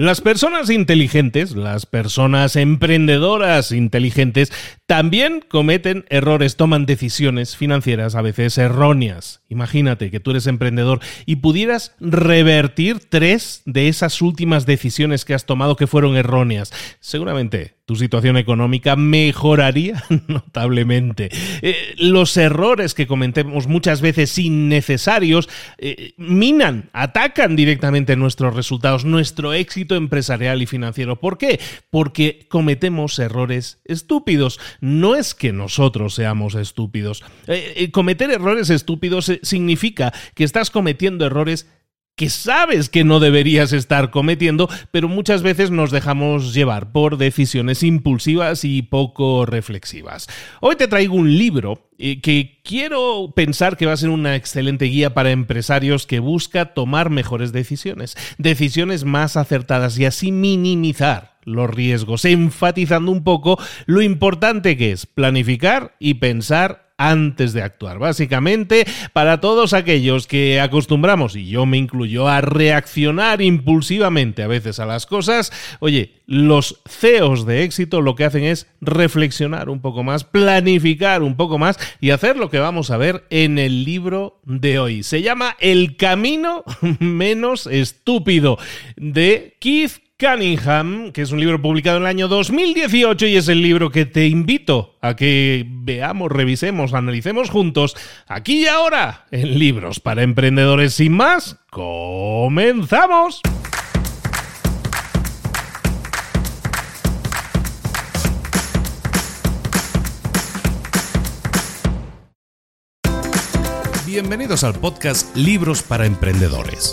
[0.00, 4.50] Las personas inteligentes, las personas emprendedoras inteligentes,
[4.86, 9.42] también cometen errores, toman decisiones financieras a veces erróneas.
[9.50, 15.44] Imagínate que tú eres emprendedor y pudieras revertir tres de esas últimas decisiones que has
[15.44, 16.72] tomado que fueron erróneas.
[17.00, 21.28] Seguramente tu situación económica mejoraría notablemente.
[21.60, 29.54] Eh, los errores que cometemos muchas veces innecesarios eh, minan, atacan directamente nuestros resultados, nuestro
[29.54, 31.16] éxito empresarial y financiero.
[31.16, 31.58] ¿Por qué?
[31.90, 34.60] Porque cometemos errores estúpidos.
[34.80, 37.24] No es que nosotros seamos estúpidos.
[37.48, 41.66] Eh, cometer errores estúpidos significa que estás cometiendo errores
[42.16, 47.82] que sabes que no deberías estar cometiendo, pero muchas veces nos dejamos llevar por decisiones
[47.82, 50.28] impulsivas y poco reflexivas.
[50.60, 54.86] Hoy te traigo un libro eh, que quiero pensar que va a ser una excelente
[54.86, 61.70] guía para empresarios que busca tomar mejores decisiones, decisiones más acertadas y así minimizar los
[61.70, 67.98] riesgos, enfatizando un poco lo importante que es planificar y pensar antes de actuar.
[67.98, 74.78] Básicamente, para todos aquellos que acostumbramos, y yo me incluyo, a reaccionar impulsivamente a veces
[74.80, 75.50] a las cosas,
[75.80, 81.36] oye, los CEOs de éxito lo que hacen es reflexionar un poco más, planificar un
[81.36, 85.02] poco más y hacer lo que vamos a ver en el libro de hoy.
[85.02, 86.64] Se llama El camino
[87.00, 88.58] menos estúpido
[88.96, 93.62] de Keith Cunningham, que es un libro publicado en el año 2018 y es el
[93.62, 99.98] libro que te invito a que veamos, revisemos, analicemos juntos aquí y ahora en Libros
[99.98, 100.92] para Emprendedores.
[100.92, 103.40] Sin más, comenzamos.
[114.06, 116.92] Bienvenidos al podcast Libros para Emprendedores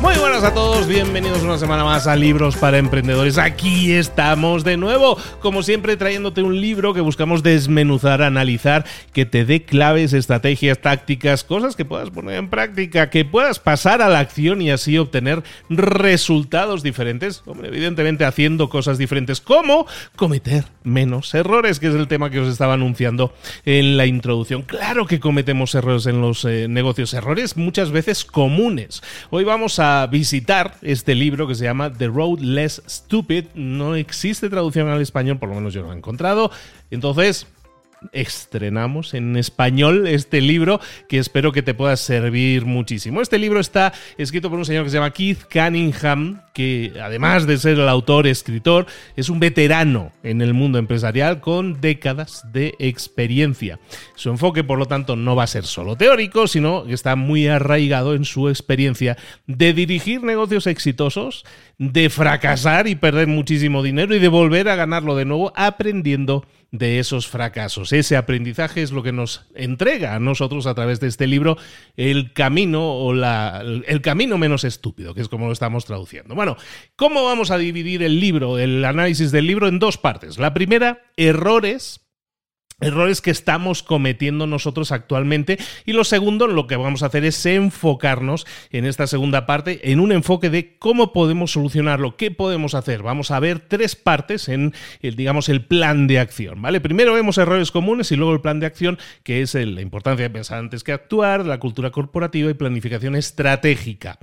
[0.00, 3.36] Muy buenas a todos, bienvenidos una semana más a Libros para Emprendedores.
[3.36, 9.44] Aquí estamos de nuevo, como siempre trayéndote un libro que buscamos desmenuzar, analizar, que te
[9.44, 14.20] dé claves, estrategias, tácticas, cosas que puedas poner en práctica, que puedas pasar a la
[14.20, 17.42] acción y así obtener resultados diferentes.
[17.44, 19.86] Hombre, evidentemente haciendo cosas diferentes, como
[20.16, 23.34] cometer menos errores, que es el tema que os estaba anunciando
[23.66, 24.62] en la introducción.
[24.62, 29.02] Claro que cometemos errores en los eh, negocios, errores muchas veces comunes.
[29.28, 33.46] Hoy vamos a visitar este libro que se llama The Road Less Stupid.
[33.54, 36.50] No existe traducción al español, por lo menos yo no lo he encontrado.
[36.90, 37.46] Entonces,
[38.12, 43.20] estrenamos en español este libro que espero que te pueda servir muchísimo.
[43.20, 47.58] Este libro está escrito por un señor que se llama Keith Cunningham, que además de
[47.58, 48.86] ser el autor, escritor,
[49.16, 53.78] es un veterano en el mundo empresarial con décadas de experiencia.
[54.14, 57.48] Su enfoque, por lo tanto, no va a ser solo teórico, sino que está muy
[57.48, 59.16] arraigado en su experiencia
[59.46, 61.44] de dirigir negocios exitosos,
[61.78, 66.98] de fracasar y perder muchísimo dinero y de volver a ganarlo de nuevo aprendiendo de
[66.98, 67.92] esos fracasos.
[67.92, 71.56] Ese aprendizaje es lo que nos entrega a nosotros a través de este libro
[71.96, 76.34] el camino o la, el camino menos estúpido, que es como lo estamos traduciendo.
[76.34, 76.56] Bueno,
[76.96, 80.38] ¿cómo vamos a dividir el libro, el análisis del libro en dos partes?
[80.38, 82.09] La primera, errores
[82.80, 87.44] errores que estamos cometiendo nosotros actualmente y lo segundo lo que vamos a hacer es
[87.46, 93.02] enfocarnos en esta segunda parte en un enfoque de cómo podemos solucionarlo, qué podemos hacer.
[93.02, 96.80] Vamos a ver tres partes en el digamos el plan de acción, ¿vale?
[96.80, 100.30] Primero vemos errores comunes y luego el plan de acción, que es la importancia de
[100.30, 104.18] pensar antes que actuar, la cultura corporativa y planificación estratégica.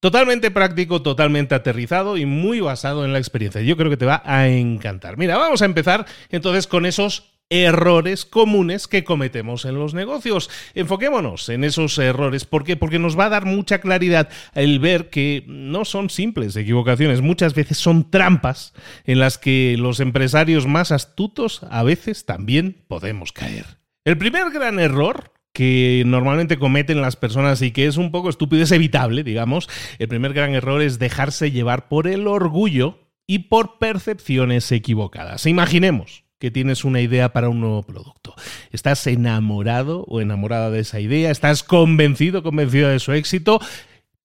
[0.00, 3.62] Totalmente práctico, totalmente aterrizado y muy basado en la experiencia.
[3.62, 5.16] Yo creo que te va a encantar.
[5.16, 10.50] Mira, vamos a empezar entonces con esos errores comunes que cometemos en los negocios.
[10.74, 12.44] Enfoquémonos en esos errores.
[12.44, 12.76] ¿Por qué?
[12.76, 17.54] Porque nos va a dar mucha claridad el ver que no son simples equivocaciones, muchas
[17.54, 18.74] veces son trampas
[19.04, 23.78] en las que los empresarios más astutos a veces también podemos caer.
[24.04, 28.62] El primer gran error que normalmente cometen las personas y que es un poco estúpido,
[28.62, 29.68] es evitable, digamos.
[29.98, 35.46] El primer gran error es dejarse llevar por el orgullo y por percepciones equivocadas.
[35.46, 38.34] Imaginemos que tienes una idea para un nuevo producto.
[38.70, 43.60] Estás enamorado o enamorada de esa idea, estás convencido, convencido de su éxito.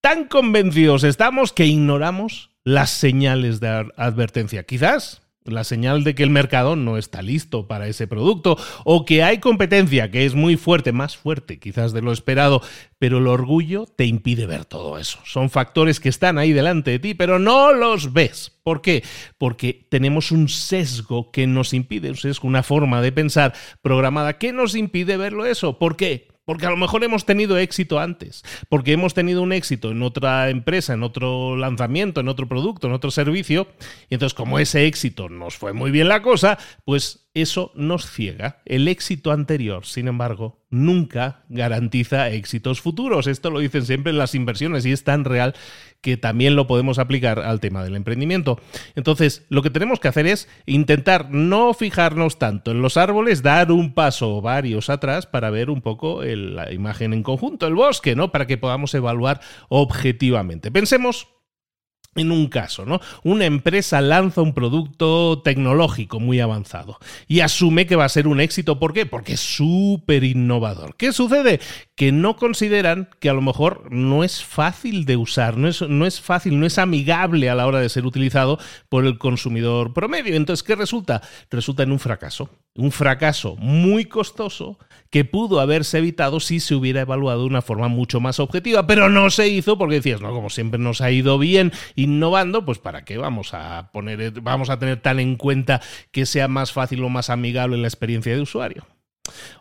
[0.01, 4.63] Tan convencidos estamos que ignoramos las señales de advertencia.
[4.63, 9.23] Quizás la señal de que el mercado no está listo para ese producto o que
[9.23, 12.61] hay competencia que es muy fuerte, más fuerte quizás de lo esperado,
[12.99, 15.19] pero el orgullo te impide ver todo eso.
[15.25, 18.51] Son factores que están ahí delante de ti, pero no los ves.
[18.63, 19.03] ¿Por qué?
[19.37, 24.53] Porque tenemos un sesgo que nos impide, un sesgo, una forma de pensar programada que
[24.53, 25.77] nos impide verlo eso.
[25.77, 26.32] ¿Por qué?
[26.45, 30.49] Porque a lo mejor hemos tenido éxito antes, porque hemos tenido un éxito en otra
[30.49, 33.67] empresa, en otro lanzamiento, en otro producto, en otro servicio,
[34.09, 38.61] y entonces como ese éxito nos fue muy bien la cosa, pues eso nos ciega.
[38.65, 43.25] El éxito anterior, sin embargo, nunca garantiza éxitos futuros.
[43.27, 45.55] Esto lo dicen siempre en las inversiones y es tan real
[46.01, 48.59] que también lo podemos aplicar al tema del emprendimiento.
[48.95, 53.71] Entonces, lo que tenemos que hacer es intentar no fijarnos tanto en los árboles, dar
[53.71, 58.15] un paso o varios atrás para ver un poco la imagen en conjunto, el bosque,
[58.15, 58.31] ¿no?
[58.31, 60.71] Para que podamos evaluar objetivamente.
[60.71, 61.29] Pensemos
[62.15, 62.99] en un caso, ¿no?
[63.23, 68.39] Una empresa lanza un producto tecnológico muy avanzado y asume que va a ser un
[68.39, 68.79] éxito.
[68.79, 69.05] ¿Por qué?
[69.05, 70.95] Porque es súper innovador.
[70.95, 71.59] ¿Qué sucede?
[71.95, 76.05] Que no consideran que a lo mejor no es fácil de usar, no es, no
[76.05, 78.59] es fácil, no es amigable a la hora de ser utilizado
[78.89, 80.35] por el consumidor promedio.
[80.35, 81.21] Entonces, ¿qué resulta?
[81.49, 82.49] Resulta en un fracaso.
[82.75, 84.79] Un fracaso muy costoso
[85.11, 89.09] que pudo haberse evitado si se hubiera evaluado de una forma mucho más objetiva, pero
[89.09, 93.05] no se hizo porque decías, no, como siempre nos ha ido bien innovando, pues para
[93.05, 97.09] qué vamos a poner vamos a tener tan en cuenta que sea más fácil o
[97.09, 98.87] más amigable la experiencia de usuario.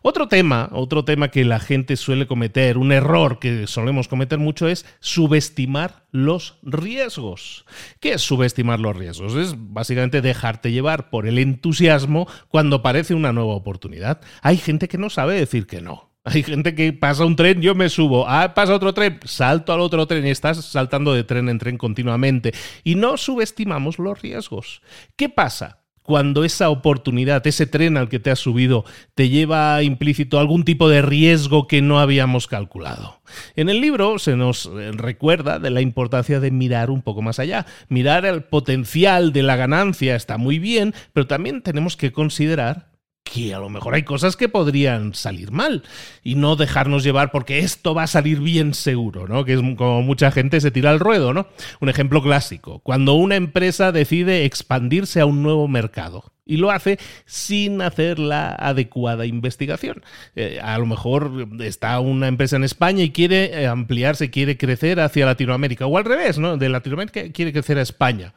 [0.03, 4.67] Otro tema, otro tema que la gente suele cometer, un error que solemos cometer mucho
[4.67, 7.65] es subestimar los riesgos.
[8.01, 9.37] ¿Qué es subestimar los riesgos?
[9.37, 14.21] Es básicamente dejarte llevar por el entusiasmo cuando parece una nueva oportunidad.
[14.43, 16.11] Hay gente que no sabe decir que no.
[16.25, 18.29] Hay gente que pasa un tren, yo me subo.
[18.29, 21.79] Ah, pasa otro tren, salto al otro tren y estás saltando de tren en tren
[21.79, 22.53] continuamente.
[22.83, 24.83] Y no subestimamos los riesgos.
[25.17, 25.82] ¿Qué pasa?
[26.03, 30.89] Cuando esa oportunidad, ese tren al que te has subido, te lleva implícito algún tipo
[30.89, 33.21] de riesgo que no habíamos calculado.
[33.57, 37.39] En el libro se nos eh, recuerda de la importancia de mirar un poco más
[37.39, 37.67] allá.
[37.89, 42.92] Mirar el potencial de la ganancia está muy bien, pero también tenemos que considerar
[43.33, 45.83] que a lo mejor hay cosas que podrían salir mal
[46.23, 49.47] y no dejarnos llevar porque esto va a salir bien seguro, ¿no?
[49.47, 51.47] Que es como mucha gente se tira al ruedo, ¿no?
[51.81, 56.99] Un ejemplo clásico, cuando una empresa decide expandirse a un nuevo mercado y lo hace
[57.25, 60.03] sin hacer la adecuada investigación.
[60.37, 65.01] Eh, a lo mejor está una empresa en España y quiere eh, ampliarse, quiere crecer
[65.01, 66.59] hacia Latinoamérica o al revés, ¿no?
[66.59, 68.35] De Latinoamérica quiere crecer a España.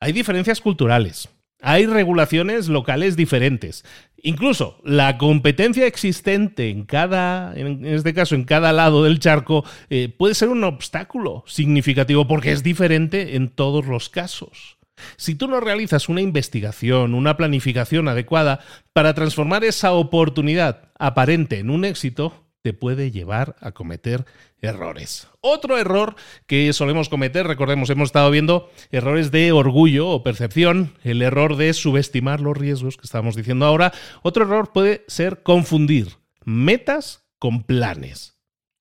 [0.00, 1.28] Hay diferencias culturales
[1.66, 3.84] hay regulaciones locales diferentes.
[4.22, 10.08] Incluso la competencia existente en cada, en este caso, en cada lado del charco, eh,
[10.16, 14.78] puede ser un obstáculo significativo porque es diferente en todos los casos.
[15.16, 18.60] Si tú no realizas una investigación, una planificación adecuada
[18.92, 24.24] para transformar esa oportunidad aparente en un éxito, te puede llevar a cometer
[24.60, 25.28] errores.
[25.40, 26.16] Otro error
[26.48, 31.72] que solemos cometer, recordemos, hemos estado viendo errores de orgullo o percepción, el error de
[31.74, 33.92] subestimar los riesgos que estábamos diciendo ahora.
[34.22, 38.35] Otro error puede ser confundir metas con planes.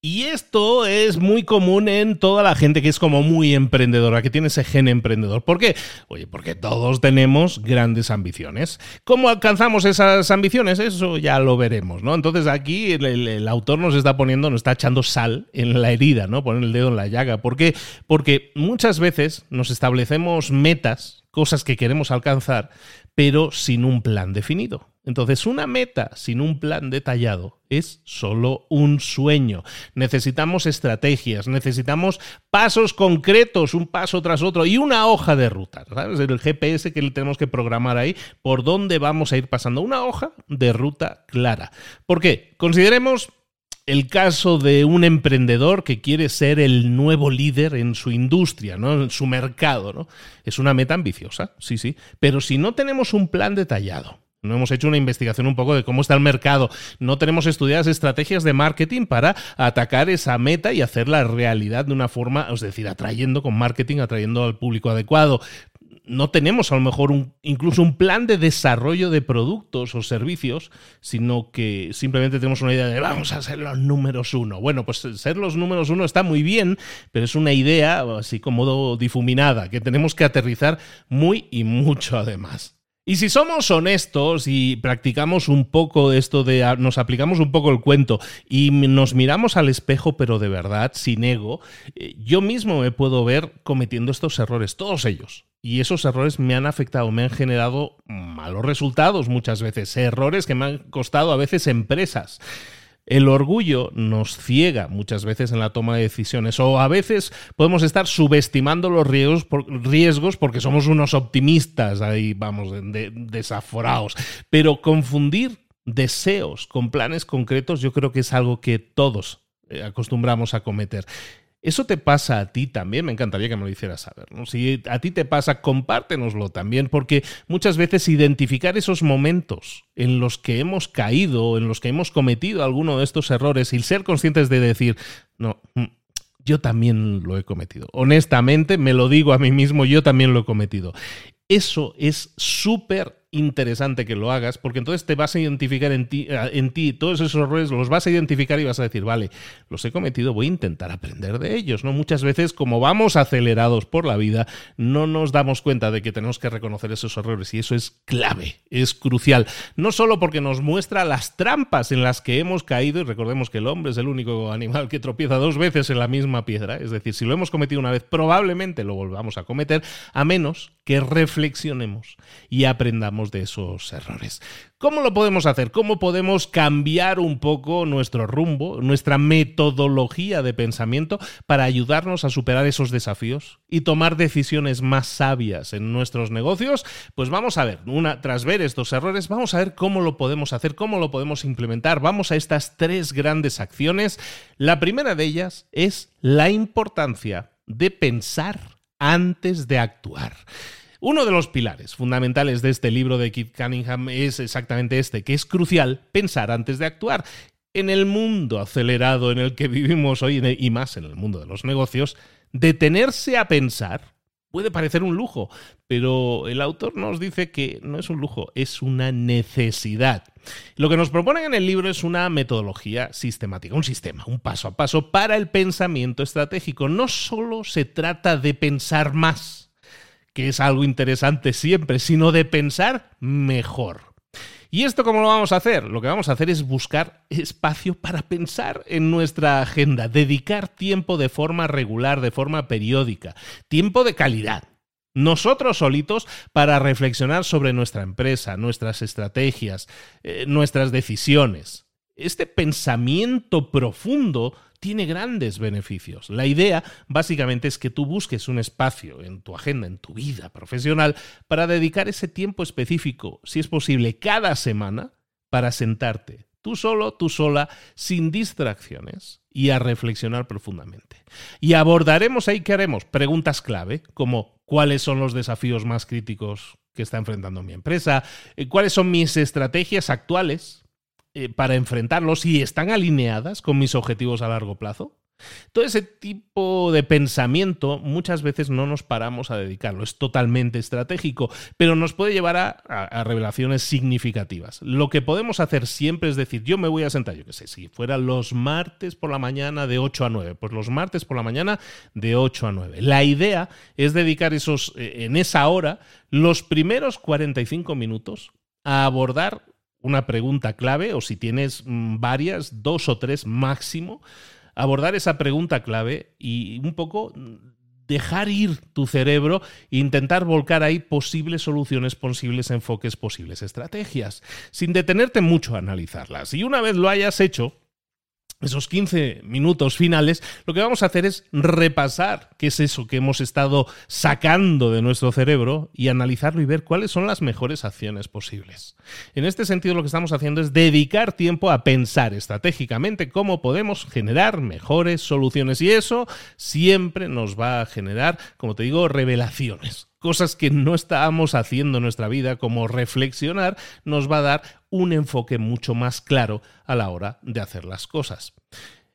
[0.06, 4.30] Y esto es muy común en toda la gente que es como muy emprendedora, que
[4.30, 5.42] tiene ese gen emprendedor.
[5.42, 5.76] ¿Por qué?
[6.10, 8.80] Oye, porque todos tenemos grandes ambiciones.
[9.04, 10.78] ¿Cómo alcanzamos esas ambiciones?
[10.78, 12.14] Eso ya lo veremos, ¿no?
[12.14, 16.44] Entonces aquí el, autor nos está poniendo, nos está echando sal en la herida, ¿no?
[16.44, 17.42] Poner el dedo en la llaga.
[17.42, 17.74] ¿Por qué?
[18.06, 22.70] Porque muchas veces nos establecemos metas, cosas que queremos alcanzar,
[23.16, 24.88] pero sin un plan definido.
[25.06, 29.64] Entonces, una meta sin un plan detallado es solo un sueño.
[29.94, 32.20] Necesitamos estrategias, necesitamos
[32.50, 35.86] pasos concretos, un paso tras otro y una hoja de ruta.
[35.94, 36.20] ¿sabes?
[36.20, 39.82] El GPS que le tenemos que programar ahí, por dónde vamos a ir pasando.
[39.82, 41.72] Una hoja de ruta clara.
[42.06, 42.56] ¿Por qué?
[42.58, 43.30] Consideremos
[43.86, 49.04] el caso de un emprendedor que quiere ser el nuevo líder en su industria, ¿no?
[49.04, 49.94] en su mercado.
[49.94, 50.08] ¿no?
[50.44, 51.96] Es una meta ambiciosa, sí, sí.
[52.20, 55.84] Pero si no tenemos un plan detallado, no hemos hecho una investigación un poco de
[55.84, 56.70] cómo está el mercado.
[57.00, 62.08] No tenemos estudiadas estrategias de marketing para atacar esa meta y hacerla realidad de una
[62.08, 65.42] forma, es decir, atrayendo con marketing, atrayendo al público adecuado.
[66.08, 67.12] No tenemos a lo mejor
[67.42, 70.70] incluso un plan de desarrollo de productos o servicios,
[71.02, 74.62] sino que simplemente tenemos una idea de vamos a ser los números uno.
[74.62, 76.78] Bueno, pues ser los números uno está muy bien,
[77.12, 80.78] pero es una idea así como difuminada que tenemos que aterrizar
[81.10, 82.75] muy y mucho además.
[83.08, 87.80] Y si somos honestos y practicamos un poco esto de, nos aplicamos un poco el
[87.80, 88.20] cuento
[88.50, 91.62] y nos miramos al espejo, pero de verdad, sin ego,
[91.94, 95.46] eh, yo mismo me puedo ver cometiendo estos errores, todos ellos.
[95.62, 100.56] Y esos errores me han afectado, me han generado malos resultados muchas veces, errores que
[100.56, 102.40] me han costado a veces empresas.
[103.06, 107.84] El orgullo nos ciega muchas veces en la toma de decisiones o a veces podemos
[107.84, 112.74] estar subestimando los riesgos, riesgos porque somos unos optimistas ahí, vamos,
[113.14, 114.16] desaforados.
[114.50, 120.54] Pero confundir deseos con planes concretos yo creo que es algo que todos eh, acostumbramos
[120.54, 121.06] a cometer.
[121.66, 124.28] Eso te pasa a ti también, me encantaría que me lo hicieras saber.
[124.46, 130.38] Si a ti te pasa, compártenoslo también, porque muchas veces identificar esos momentos en los
[130.38, 134.48] que hemos caído, en los que hemos cometido alguno de estos errores y ser conscientes
[134.48, 134.96] de decir,
[135.40, 135.86] no, mm,
[136.46, 137.88] yo también lo he cometido.
[137.94, 140.94] Honestamente, me lo digo a mí mismo, yo también lo he cometido.
[141.50, 146.28] Eso es súper interesante que lo hagas, porque entonces te vas a identificar en ti,
[146.30, 149.30] eh, en ti todos esos errores, los vas a identificar y vas a decir, vale,
[149.70, 151.94] los he cometido, voy a intentar aprender de ellos, ¿no?
[151.94, 156.40] Muchas veces, como vamos acelerados por la vida, no nos damos cuenta de que tenemos
[156.40, 159.48] que reconocer esos errores y eso es clave, es crucial.
[159.76, 163.60] No solo porque nos muestra las trampas en las que hemos caído, y recordemos que
[163.60, 166.92] el hombre es el único animal que tropieza dos veces en la misma piedra, es
[166.92, 171.00] decir, si lo hemos cometido una vez, probablemente lo volvamos a cometer, a menos que
[171.00, 172.16] reflexionemos
[172.48, 174.42] y aprendamos de esos errores.
[174.78, 175.72] ¿Cómo lo podemos hacer?
[175.72, 182.68] ¿Cómo podemos cambiar un poco nuestro rumbo, nuestra metodología de pensamiento para ayudarnos a superar
[182.68, 186.86] esos desafíos y tomar decisiones más sabias en nuestros negocios?
[187.16, 190.54] Pues vamos a ver, una, tras ver estos errores, vamos a ver cómo lo podemos
[190.54, 192.00] hacer, cómo lo podemos implementar.
[192.00, 194.20] Vamos a estas tres grandes acciones.
[194.58, 200.36] La primera de ellas es la importancia de pensar antes de actuar.
[201.00, 205.34] Uno de los pilares fundamentales de este libro de Keith Cunningham es exactamente este, que
[205.34, 207.26] es crucial pensar antes de actuar.
[207.74, 211.46] En el mundo acelerado en el que vivimos hoy y más en el mundo de
[211.46, 212.18] los negocios,
[212.54, 214.15] detenerse a pensar
[214.56, 215.50] puede parecer un lujo,
[215.86, 220.24] pero el autor nos dice que no es un lujo, es una necesidad.
[220.78, 224.70] Lo que nos proponen en el libro es una metodología sistemática, un sistema, un paso
[224.70, 226.88] a paso para el pensamiento estratégico.
[226.88, 229.72] No solo se trata de pensar más,
[230.32, 234.15] que es algo interesante siempre, sino de pensar mejor.
[234.72, 235.86] ¿Y esto cómo lo vamos a hacer?
[235.86, 241.18] Lo que vamos a hacer es buscar espacio para pensar en nuestra agenda, dedicar tiempo
[241.18, 243.36] de forma regular, de forma periódica,
[243.68, 244.64] tiempo de calidad.
[245.14, 249.88] Nosotros solitos para reflexionar sobre nuestra empresa, nuestras estrategias,
[250.24, 251.86] eh, nuestras decisiones.
[252.18, 256.30] Este pensamiento profundo tiene grandes beneficios.
[256.30, 260.50] La idea básicamente es que tú busques un espacio en tu agenda, en tu vida
[260.50, 261.16] profesional,
[261.48, 265.14] para dedicar ese tiempo específico, si es posible, cada semana,
[265.50, 271.24] para sentarte, tú solo, tú sola, sin distracciones y a reflexionar profundamente.
[271.60, 273.06] Y abordaremos ahí, ¿qué haremos?
[273.06, 278.24] Preguntas clave, como cuáles son los desafíos más críticos que está enfrentando mi empresa,
[278.56, 280.85] eh, cuáles son mis estrategias actuales
[281.36, 285.18] eh, para enfrentarlos y están alineadas con mis objetivos a largo plazo?
[285.74, 291.52] Todo ese tipo de pensamiento muchas veces no nos paramos a dedicarlo, es totalmente estratégico,
[291.76, 294.82] pero nos puede llevar a, revelaciones significativas.
[294.82, 297.68] Lo que podemos hacer siempre es decir, yo me voy a sentar, yo qué sé,
[297.68, 301.36] si fuera los martes por la mañana de 8 a 9, pues los martes por
[301.36, 301.80] la mañana
[302.14, 303.02] de 8 a 9.
[303.02, 306.00] La idea es dedicar esos, eh, en esa hora
[306.30, 308.52] los primeros 45 minutos
[308.84, 309.64] a abordar
[310.06, 314.22] una pregunta clave o si tienes mm, varias, dos o tres máximo,
[314.76, 317.34] abordar esa pregunta clave y un poco
[318.08, 324.94] dejar ir tu cerebro e intentar volcar ahí posibles soluciones, posibles enfoques, posibles estrategias, sin
[324.94, 326.54] detenerte mucho a analizarlas.
[326.54, 327.74] Y una vez lo hayas hecho,
[328.62, 333.18] esos 15 minutos finales, lo que vamos a hacer es repasar qué es eso que
[333.18, 338.28] hemos estado sacando de nuestro cerebro y analizarlo y ver cuáles son las mejores acciones
[338.28, 338.96] posibles.
[339.36, 344.06] En este sentido, lo que estamos haciendo es dedicar tiempo a pensar estratégicamente cómo podemos
[344.06, 350.56] generar mejores soluciones y eso siempre nos va a generar, como te digo, revelaciones cosas
[350.56, 355.60] que no estábamos haciendo en nuestra vida, como reflexionar, nos va a dar un enfoque
[355.60, 358.56] mucho más claro a la hora de hacer las cosas.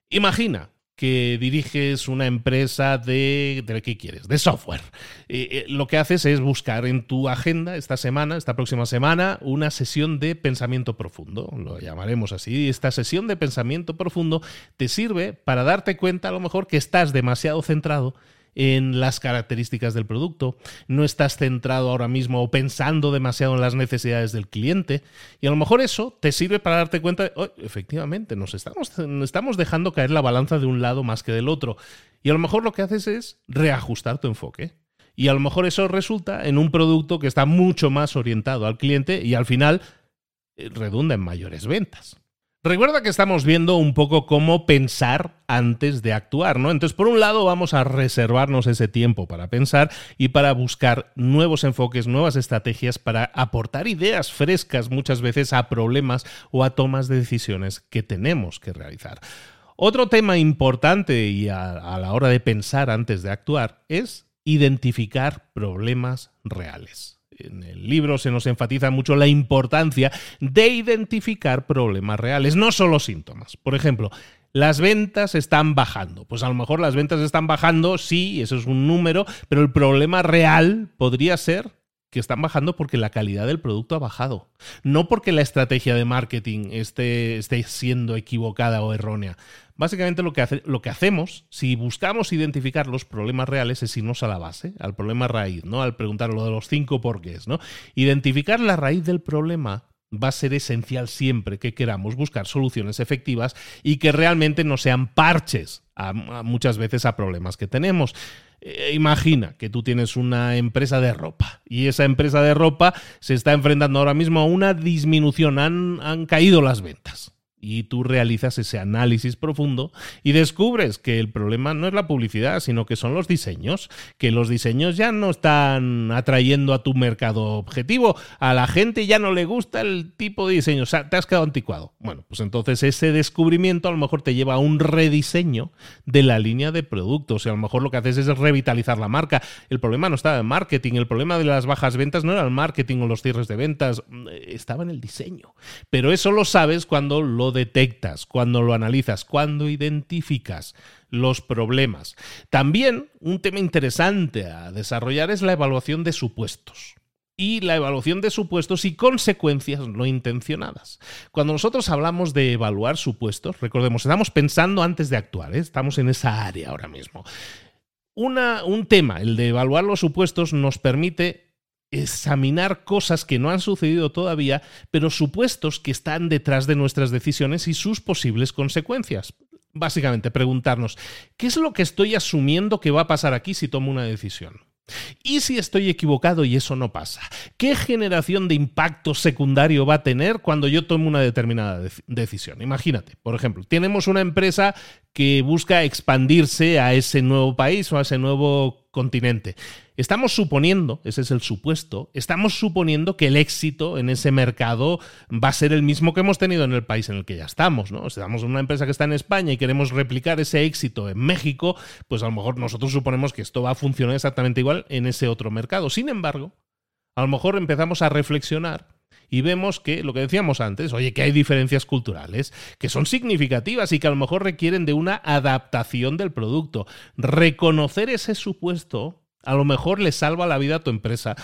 [0.09, 4.29] Imagina que diriges una empresa de, de ¿qué quieres?
[4.29, 4.83] De software.
[5.29, 9.40] Eh, eh, lo que haces es buscar en tu agenda esta semana, esta próxima semana,
[9.40, 12.69] una sesión de pensamiento profundo, lo llamaremos así.
[12.69, 14.43] Esta sesión de pensamiento profundo
[14.76, 18.15] te sirve para darte cuenta a lo mejor que estás demasiado centrado
[18.54, 20.56] en las características del producto,
[20.89, 25.02] no estás centrado ahora mismo o pensando demasiado en las necesidades del cliente
[25.41, 28.93] y a lo mejor eso te sirve para darte cuenta de, oh, efectivamente, nos estamos,
[29.23, 31.76] estamos dejando caer la balanza de un lado más que del otro
[32.23, 34.75] y a lo mejor lo que haces es reajustar tu enfoque.
[35.17, 38.78] Y a lo mejor eso resulta en un producto que está mucho más orientado al
[38.78, 39.82] cliente y al final
[40.56, 42.20] eh, redunda en mayores ventas.
[42.63, 46.71] Recuerda que estamos viendo un poco cómo pensar antes de actuar, ¿no?
[46.71, 51.65] Entonces, por un lado, vamos a reservarnos ese tiempo para pensar y para buscar nuevos
[51.65, 57.17] enfoques, nuevas estrategias para aportar ideas frescas muchas veces a problemas o a tomas de
[57.17, 59.21] decisiones que tenemos que realizar.
[59.77, 65.51] Otro tema importante y a, a la hora de pensar antes de actuar es identificar
[65.55, 72.57] problemas reales en el libro se nos enfatiza mucho la importancia de identificar problemas reales,
[72.57, 73.57] no solo síntomas.
[73.57, 74.11] Por ejemplo,
[74.53, 76.25] las ventas están bajando.
[76.25, 79.73] Pues a lo mejor las ventas están bajando, sí, eso es un número, pero el
[79.73, 81.79] problema real podría ser
[82.11, 84.49] que están bajando porque la calidad del producto ha bajado.
[84.83, 89.37] No porque la estrategia de marketing esté, esté siendo equivocada o errónea.
[89.77, 94.29] Básicamente lo que, lo que hacemos, si buscamos identificar los problemas reales, es irnos a
[94.29, 95.83] la base, al problema raíz, ¿no?
[95.83, 97.61] Al preguntar lo de los cinco porqués, ¿no?
[97.95, 103.55] Identificar la raíz del problema va a ser esencial siempre que queramos buscar soluciones efectivas
[103.83, 105.85] y que realmente no sean parches
[106.45, 108.15] muchas veces a problemas que tenemos.
[108.61, 113.35] Eh, imagina que tú tienes una empresa de ropa y esa empresa de ropa se
[113.35, 118.79] está enfrentando ahora mismo a una disminución, han caído las ventas y tú realizas ese
[118.79, 119.93] análisis profundo
[120.23, 124.31] y descubres que el problema no es la publicidad, sino que son los diseños, que
[124.31, 129.33] los diseños ya no están atrayendo a tu mercado objetivo, a la gente ya no
[129.33, 131.93] le gusta el tipo de diseño, o sea, te has quedado anticuado.
[131.99, 135.73] Bueno, pues entonces ese descubrimiento a lo mejor te lleva a un rediseño
[136.07, 139.09] de la línea de productos, y a lo mejor lo que haces es revitalizar la
[139.09, 139.43] marca.
[139.69, 142.51] El problema no estaba en marketing, el problema de las bajas ventas no era el
[142.51, 144.03] marketing o los cierres de ventas,
[144.47, 145.55] estaba en el diseño.
[145.91, 150.75] Pero eso lo sabes cuando lo detectas, cuando lo analizas, cuando identificas
[151.08, 152.17] los problemas.
[152.50, 156.95] También un tema interesante a desarrollar es la evaluación de supuestos
[157.41, 161.00] y la evaluación de supuestos y consecuencias no intencionadas.
[161.32, 165.58] Cuando nosotros hablamos de evaluar supuestos, recordemos, estamos pensando antes de actuar, ¿eh?
[165.58, 167.25] estamos en esa área ahora mismo.
[168.15, 171.50] Una, un tema, el de evaluar los supuestos, nos permite
[171.91, 177.69] examinar cosas que no han sucedido todavía, pero supuestos que están detrás de nuestras decisiones
[177.69, 179.35] y sus posibles consecuencias.
[179.73, 180.99] Básicamente, preguntarnos,
[181.37, 184.61] ¿qué es lo que estoy asumiendo que va a pasar aquí si tomo una decisión?
[185.23, 187.21] ¿Y si estoy equivocado y eso no pasa?
[187.57, 192.63] ¿Qué generación de impacto secundario va a tener cuando yo tomo una determinada decisión?
[192.63, 194.75] Imagínate, por ejemplo, tenemos una empresa
[195.13, 199.57] que busca expandirse a ese nuevo país o a ese nuevo continente.
[199.97, 204.99] Estamos suponiendo, ese es el supuesto, estamos suponiendo que el éxito en ese mercado
[205.33, 207.45] va a ser el mismo que hemos tenido en el país en el que ya
[207.45, 208.09] estamos, ¿no?
[208.11, 211.76] Si estamos una empresa que está en España y queremos replicar ese éxito en México,
[212.09, 215.29] pues a lo mejor nosotros suponemos que esto va a funcionar exactamente igual en ese
[215.29, 215.91] otro mercado.
[215.91, 216.53] Sin embargo,
[217.15, 219.00] a lo mejor empezamos a reflexionar
[219.30, 223.93] y vemos que, lo que decíamos antes, oye, que hay diferencias culturales que son significativas
[223.93, 226.86] y que a lo mejor requieren de una adaptación del producto.
[227.16, 231.36] Reconocer ese supuesto a lo mejor le salva la vida a tu empresa,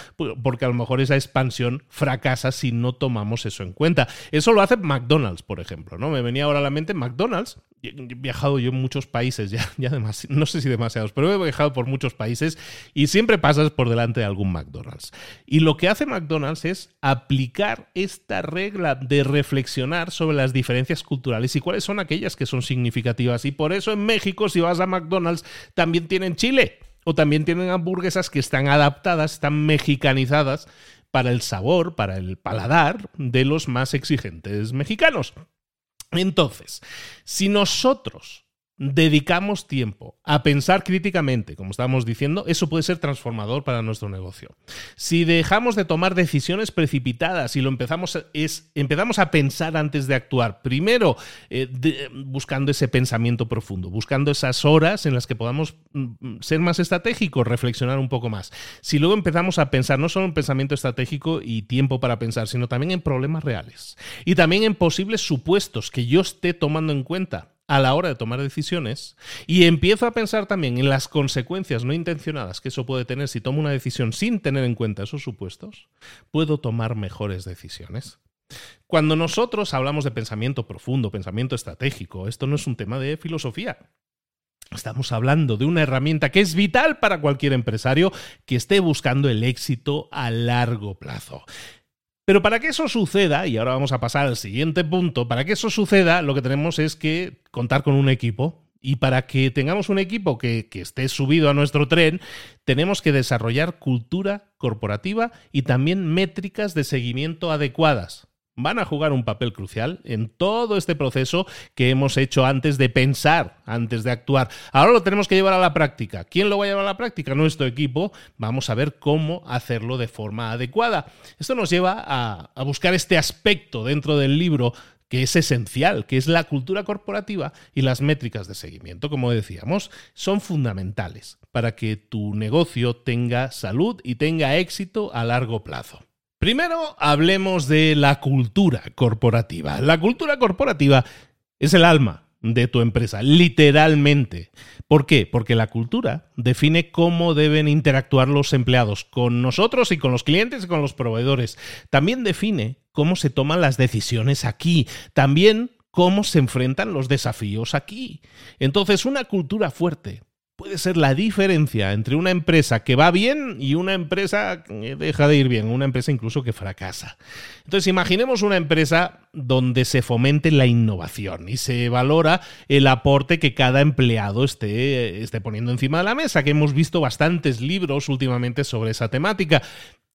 [0.42, 4.06] porque a lo mejor esa expansión fracasa si no tomamos eso en cuenta.
[4.32, 6.10] Eso lo hace McDonald's, por ejemplo, ¿no?
[6.10, 7.58] Me venía ahora a la mente McDonald's.
[7.82, 11.72] He viajado yo en muchos países, ya, ya no sé si demasiados, pero he viajado
[11.72, 12.58] por muchos países
[12.94, 15.12] y siempre pasas por delante de algún McDonald's.
[15.46, 21.54] Y lo que hace McDonald's es aplicar esta regla de reflexionar sobre las diferencias culturales
[21.56, 23.44] y cuáles son aquellas que son significativas.
[23.44, 26.78] Y por eso en México, si vas a McDonald's, también tienen chile.
[27.08, 30.66] O también tienen hamburguesas que están adaptadas, están mexicanizadas
[31.12, 35.32] para el sabor, para el paladar de los más exigentes mexicanos.
[36.18, 36.82] Entonces,
[37.24, 38.45] si nosotros
[38.78, 44.54] dedicamos tiempo a pensar críticamente, como estábamos diciendo, eso puede ser transformador para nuestro negocio.
[44.96, 50.14] Si dejamos de tomar decisiones precipitadas y lo empezamos, es, empezamos a pensar antes de
[50.14, 51.16] actuar, primero
[51.48, 56.78] eh, buscando ese pensamiento profundo, buscando esas horas en las que podamos mm, ser más
[56.78, 58.52] estratégicos, reflexionar un poco más.
[58.82, 62.68] Si luego empezamos a pensar no solo en pensamiento estratégico y tiempo para pensar, sino
[62.68, 67.55] también en problemas reales y también en posibles supuestos que yo esté tomando en cuenta
[67.68, 71.92] a la hora de tomar decisiones y empiezo a pensar también en las consecuencias no
[71.92, 75.88] intencionadas que eso puede tener si tomo una decisión sin tener en cuenta esos supuestos,
[76.30, 78.18] puedo tomar mejores decisiones.
[78.86, 83.90] Cuando nosotros hablamos de pensamiento profundo, pensamiento estratégico, esto no es un tema de filosofía.
[84.70, 88.12] Estamos hablando de una herramienta que es vital para cualquier empresario
[88.46, 91.44] que esté buscando el éxito a largo plazo.
[92.26, 95.52] Pero para que eso suceda, y ahora vamos a pasar al siguiente punto, para que
[95.52, 98.64] eso suceda lo que tenemos es que contar con un equipo.
[98.82, 102.20] Y para que tengamos un equipo que, que esté subido a nuestro tren,
[102.64, 108.25] tenemos que desarrollar cultura corporativa y también métricas de seguimiento adecuadas
[108.56, 112.88] van a jugar un papel crucial en todo este proceso que hemos hecho antes de
[112.88, 114.48] pensar, antes de actuar.
[114.72, 116.24] Ahora lo tenemos que llevar a la práctica.
[116.24, 117.34] ¿Quién lo va a llevar a la práctica?
[117.34, 118.12] Nuestro equipo.
[118.38, 121.06] Vamos a ver cómo hacerlo de forma adecuada.
[121.38, 124.72] Esto nos lleva a, a buscar este aspecto dentro del libro
[125.08, 129.90] que es esencial, que es la cultura corporativa y las métricas de seguimiento, como decíamos,
[130.14, 136.05] son fundamentales para que tu negocio tenga salud y tenga éxito a largo plazo.
[136.38, 139.80] Primero hablemos de la cultura corporativa.
[139.80, 141.04] La cultura corporativa
[141.58, 144.50] es el alma de tu empresa, literalmente.
[144.86, 145.26] ¿Por qué?
[145.26, 150.64] Porque la cultura define cómo deben interactuar los empleados con nosotros y con los clientes
[150.64, 151.58] y con los proveedores.
[151.88, 154.86] También define cómo se toman las decisiones aquí.
[155.14, 158.20] También cómo se enfrentan los desafíos aquí.
[158.58, 160.22] Entonces, una cultura fuerte
[160.56, 165.28] puede ser la diferencia entre una empresa que va bien y una empresa que deja
[165.28, 167.18] de ir bien, una empresa incluso que fracasa.
[167.64, 173.54] Entonces, imaginemos una empresa donde se fomente la innovación y se valora el aporte que
[173.54, 178.64] cada empleado esté, esté poniendo encima de la mesa, que hemos visto bastantes libros últimamente
[178.64, 179.62] sobre esa temática.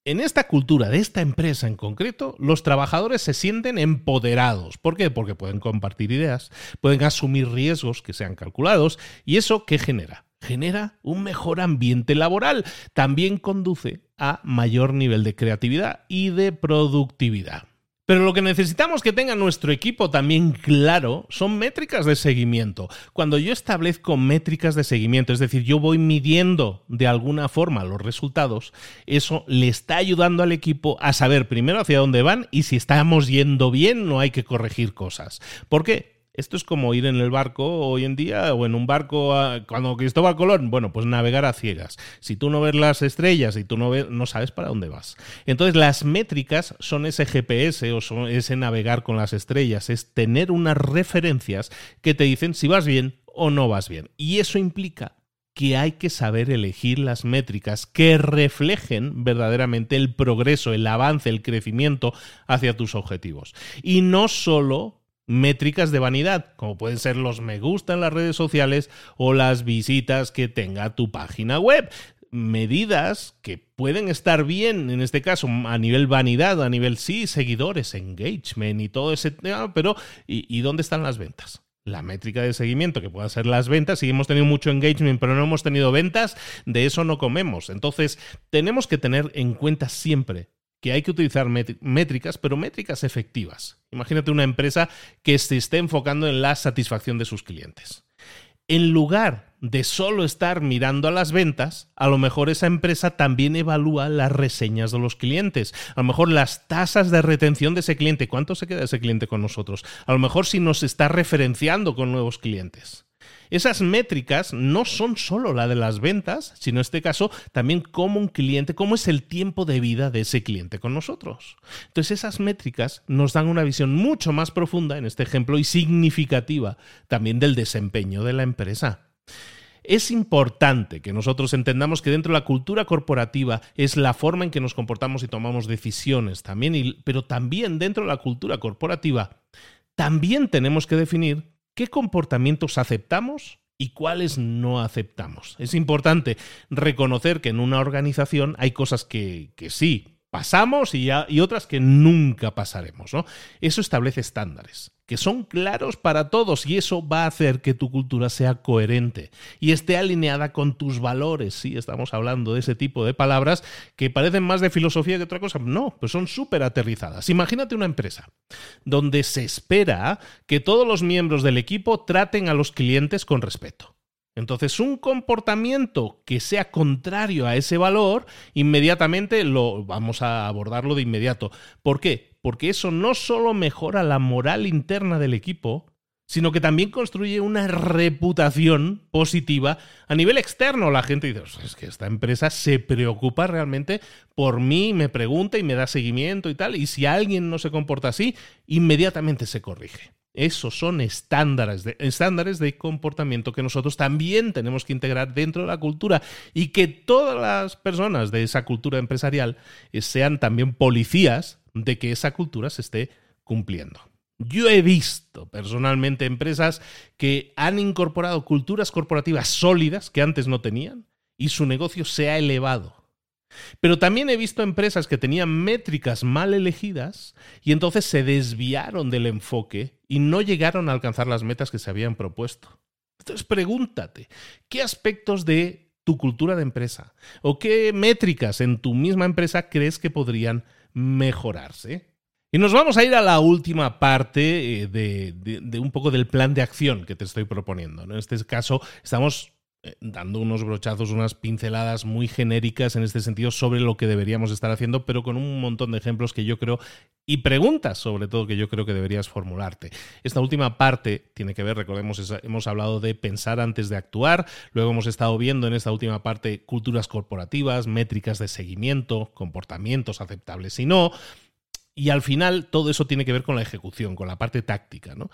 [0.04, 4.80] En esta cultura de esta empresa en concreto, los trabajadores se sienten empoderados.
[4.80, 5.12] ¿Por qué?
[5.12, 6.49] Porque pueden compartir ideas,
[6.80, 10.25] pueden asumir riesgos que sean calculados y eso ¿qué genera?
[10.41, 12.65] Genera un mejor ambiente laboral.
[12.93, 17.63] También conduce a mayor nivel de creatividad y de productividad.
[18.12, 22.89] Pero lo que necesitamos que tenga nuestro equipo también claro son métricas de seguimiento.
[23.13, 28.01] Cuando yo establezco métricas de seguimiento, es decir, yo voy midiendo de alguna forma los
[28.01, 28.73] resultados,
[29.06, 33.27] eso le está ayudando al equipo a saber primero hacia dónde van y si estamos
[33.27, 35.39] yendo bien no hay que corregir cosas.
[35.69, 36.11] ¿Por qué?
[36.34, 39.34] Esto es como ir en el barco hoy en día o en un barco
[39.67, 41.98] cuando Cristóbal Colón, bueno, pues navegar a ciegas.
[42.22, 45.17] Si tú no ves las estrellas y tú no ves, no sabes para dónde vas.
[45.46, 50.52] Entonces las métricas son ese GPS o son ese navegar con las estrellas, es tener
[50.52, 51.70] unas referencias
[52.02, 54.10] que te dicen si vas bien o no vas bien.
[54.15, 55.17] Y eso implica
[55.54, 61.41] que hay que saber elegir las métricas que reflejen verdaderamente el progreso, el avance, el
[61.41, 62.13] crecimiento
[62.48, 63.54] hacia tus objetivos.
[63.84, 65.01] Y no solo
[65.32, 69.63] métricas de vanidad, como pueden ser los me gusta en las redes sociales o las
[69.63, 71.89] visitas que tenga tu página web.
[72.32, 77.94] Medidas que pueden estar bien, en este caso, a nivel vanidad, a nivel sí, seguidores,
[77.94, 79.96] engagement y todo ese tema, pero
[80.28, 81.63] ¿y, dónde están las ventas?
[81.84, 83.98] la métrica de seguimiento que pueda ser las ventas.
[83.98, 87.72] Si hemos tenido mucho engagement pero no hemos tenido ventas, de eso no comemos.
[87.72, 88.20] Entonces,
[88.52, 90.50] tenemos que tener en cuenta siempre
[90.82, 93.78] que hay que utilizar métricas, pero métricas efectivas.
[93.91, 94.89] Imagínate una empresa
[95.22, 98.04] que se esté enfocando en la satisfacción de sus clientes.
[98.67, 103.56] En lugar de solo estar mirando a las ventas, a lo mejor esa empresa también
[103.56, 107.95] evalúa las reseñas de los clientes, a lo mejor las tasas de retención de ese
[107.95, 111.95] cliente, cuánto se queda ese cliente con nosotros, a lo mejor si nos está referenciando
[111.95, 113.06] con nuevos clientes.
[113.52, 118.19] Esas métricas no son solo la de las ventas, sino en este caso también cómo
[118.19, 121.58] un cliente, cómo es el tiempo de vida de ese cliente con nosotros.
[121.88, 126.78] Entonces esas métricas nos dan una visión mucho más profunda en este ejemplo y significativa
[127.10, 129.11] también del desempeño de la empresa.
[129.84, 134.52] Es importante que nosotros entendamos que dentro de la cultura corporativa es la forma en
[134.52, 139.41] que nos comportamos y tomamos decisiones también, pero también dentro de la cultura corporativa
[139.96, 145.56] también tenemos que definir qué comportamientos aceptamos y cuáles no aceptamos.
[145.58, 146.38] Es importante
[146.70, 151.80] reconocer que en una organización hay cosas que, que sí pasamos y, y, otras que
[151.80, 153.13] nunca pasaremos.
[153.13, 153.26] ¿no?
[153.62, 157.91] Eso establece estándares que son claros para todos y eso va a hacer que tu
[157.91, 161.54] cultura sea coherente y esté alineada con tus valores.
[161.54, 163.62] Sí, estamos hablando de ese tipo de palabras
[163.98, 165.60] que parecen más de filosofía que otra cosa.
[165.60, 167.30] No, pues son súper aterrizadas.
[167.30, 168.30] Imagínate una empresa
[168.86, 173.98] donde se espera que todos los miembros del equipo traten a los clientes con respeto.
[174.36, 181.02] Entonces, un comportamiento que sea contrario a ese valor, inmediatamente lo vamos a abordarlo de
[181.02, 181.52] inmediato.
[181.84, 182.32] ¿Por qué?
[182.41, 185.86] porque eso no solo mejora la moral interna del equipo,
[186.28, 190.89] sino que también construye una reputación positiva a nivel externo.
[190.89, 194.00] La gente dice, es que esta empresa se preocupa realmente
[194.34, 197.72] por mí, me pregunta y me da seguimiento y tal, y si alguien no se
[197.72, 200.13] comporta así, inmediatamente se corrige.
[200.34, 205.67] Esos son estándares de, estándares de comportamiento que nosotros también tenemos que integrar dentro de
[205.67, 206.22] la cultura
[206.54, 209.58] y que todas las personas de esa cultura empresarial
[210.00, 213.10] sean también policías de que esa cultura se esté
[213.44, 214.00] cumpliendo.
[214.38, 216.82] Yo he visto personalmente empresas
[217.17, 221.06] que han incorporado culturas corporativas sólidas que antes no tenían
[221.38, 223.01] y su negocio se ha elevado.
[223.80, 229.28] Pero también he visto empresas que tenían métricas mal elegidas y entonces se desviaron del
[229.28, 232.80] enfoque y no llegaron a alcanzar las metas que se habían propuesto.
[233.20, 234.30] Entonces pregúntate,
[234.68, 240.00] ¿qué aspectos de tu cultura de empresa o qué métricas en tu misma empresa crees
[240.00, 242.08] que podrían mejorarse.
[242.52, 246.54] Y nos vamos a ir a la última parte eh, de, un poco del plan
[246.54, 248.04] de acción que te estoy proponiendo.
[248.04, 249.54] En este caso, estamos
[250.00, 254.70] dando unos brochazos, unas pinceladas muy genéricas en este sentido sobre lo que deberíamos estar
[254.70, 256.80] haciendo, pero con un montón de ejemplos que yo creo
[257.26, 259.89] y preguntas sobre todo que yo creo que deberías formularte.
[260.24, 264.91] Esta última parte tiene que ver, recordemos, hemos hablado de pensar antes de actuar, luego
[264.91, 270.86] hemos estado viendo en esta última parte culturas corporativas, métricas de seguimiento, comportamientos aceptables y
[270.86, 271.12] no,
[271.96, 275.15] y al final todo eso tiene que ver con la ejecución, con la parte táctica,
[275.15, 275.32] ¿no?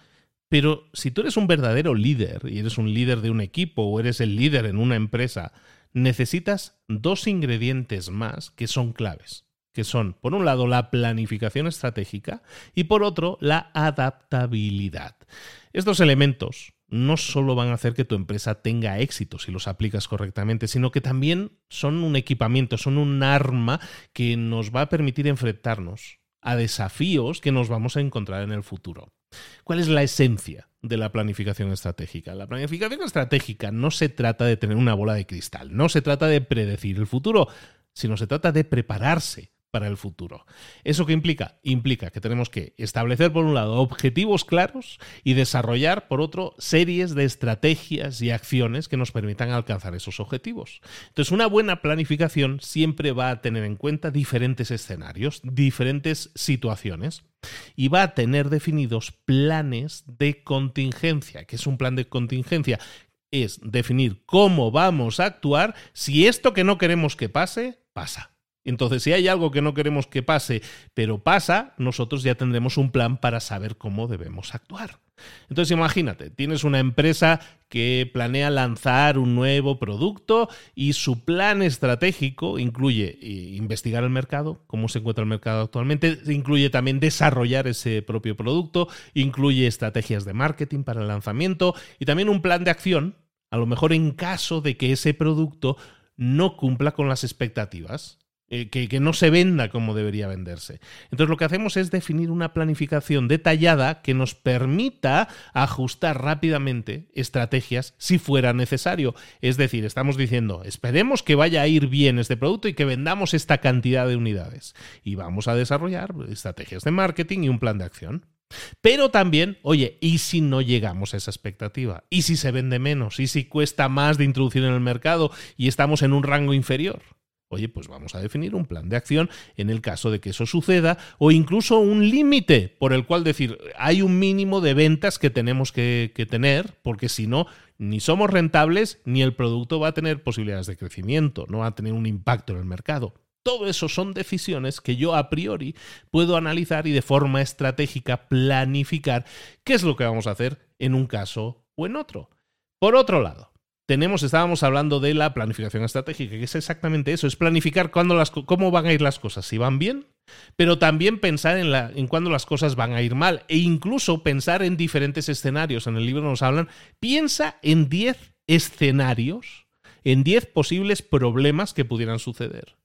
[0.50, 4.00] Pero si tú eres un verdadero líder y eres un líder de un equipo o
[4.00, 5.52] eres el líder en una empresa,
[5.94, 12.42] necesitas dos ingredientes más que son claves que son, por un lado, la planificación estratégica
[12.74, 15.16] y por otro, la adaptabilidad.
[15.72, 20.08] Estos elementos no solo van a hacer que tu empresa tenga éxito si los aplicas
[20.08, 23.80] correctamente, sino que también son un equipamiento, son un arma
[24.14, 28.64] que nos va a permitir enfrentarnos a desafíos que nos vamos a encontrar en el
[28.64, 29.14] futuro.
[29.64, 32.36] ¿Cuál es la esencia de la planificación estratégica?
[32.36, 36.28] La planificación estratégica no se trata de tener una bola de cristal, no se trata
[36.28, 37.48] de predecir el futuro,
[37.94, 40.48] sino se trata de prepararse para el futuro.
[40.84, 41.60] ¿Eso qué implica?
[41.62, 47.14] Implica que tenemos que establecer, por un lado, objetivos claros y desarrollar, por otro, series
[47.14, 50.82] de estrategias y acciones que nos permitan alcanzar esos objetivos.
[51.10, 57.22] Entonces, una buena planificación siempre va a tener en cuenta diferentes escenarios, diferentes situaciones
[57.76, 61.46] y va a tener definidos planes de contingencia.
[61.46, 62.80] ¿Qué es un plan de contingencia?
[63.30, 68.37] Es definir cómo vamos a actuar si esto que no queremos que pase, pasa.
[68.68, 70.62] Entonces, si hay algo que no queremos que pase,
[70.94, 75.00] pero pasa, nosotros ya tendremos un plan para saber cómo debemos actuar.
[75.50, 82.60] Entonces, imagínate, tienes una empresa que planea lanzar un nuevo producto y su plan estratégico
[82.60, 88.02] incluye eh, investigar el mercado, cómo se encuentra el mercado actualmente, incluye también desarrollar ese
[88.02, 93.16] propio producto, incluye estrategias de marketing para el lanzamiento y también un plan de acción,
[93.50, 95.78] a lo mejor en caso de que ese producto
[96.18, 100.80] no cumpla con las expectativas eh, que, no se venda como debería venderse.
[101.12, 107.94] Entonces lo que hacemos es definir una planificación detallada que nos permita ajustar rápidamente estrategias
[107.98, 109.16] si fuera necesario.
[109.42, 113.34] Es decir, estamos diciendo, esperemos que vaya a ir bien este producto y que vendamos
[113.34, 114.76] esta cantidad de unidades.
[115.04, 118.26] Y vamos a desarrollar estrategias de marketing y un plan de acción.
[118.80, 122.06] Pero también, oye, ¿y si no llegamos a esa expectativa?
[122.10, 123.20] ¿Y si se vende menos?
[123.20, 127.02] ¿Y si cuesta más de introducir en el mercado y estamos en un rango inferior?
[127.50, 130.46] Oye, pues vamos a definir un plan de acción en el caso de que eso
[130.46, 135.30] suceda o incluso un límite por el cual decir, hay un mínimo de ventas que
[135.30, 140.24] tenemos que, tener porque si no, ni somos rentables ni el producto va a tener
[140.24, 143.14] posibilidades de crecimiento, no va a tener un impacto en el mercado.
[143.44, 145.74] Todo eso son decisiones que yo a priori
[146.12, 149.24] puedo analizar y de forma estratégica planificar
[149.64, 152.30] qué es lo que vamos a hacer en un caso o en otro.
[152.78, 153.54] Por otro lado,
[153.88, 158.70] tenemos, estábamos hablando de la planificación estratégica, que es exactamente eso, es planificar las, cómo
[158.70, 160.08] van a ir las cosas, si van bien,
[160.58, 164.24] pero también pensar en, la, en cuándo las cosas van a ir mal, e incluso
[164.24, 165.88] pensar en diferentes escenarios.
[165.88, 166.68] En el libro nos hablan,
[167.00, 169.68] piensa en 10 escenarios,
[170.04, 172.76] en 10 posibles problemas que pudieran suceder.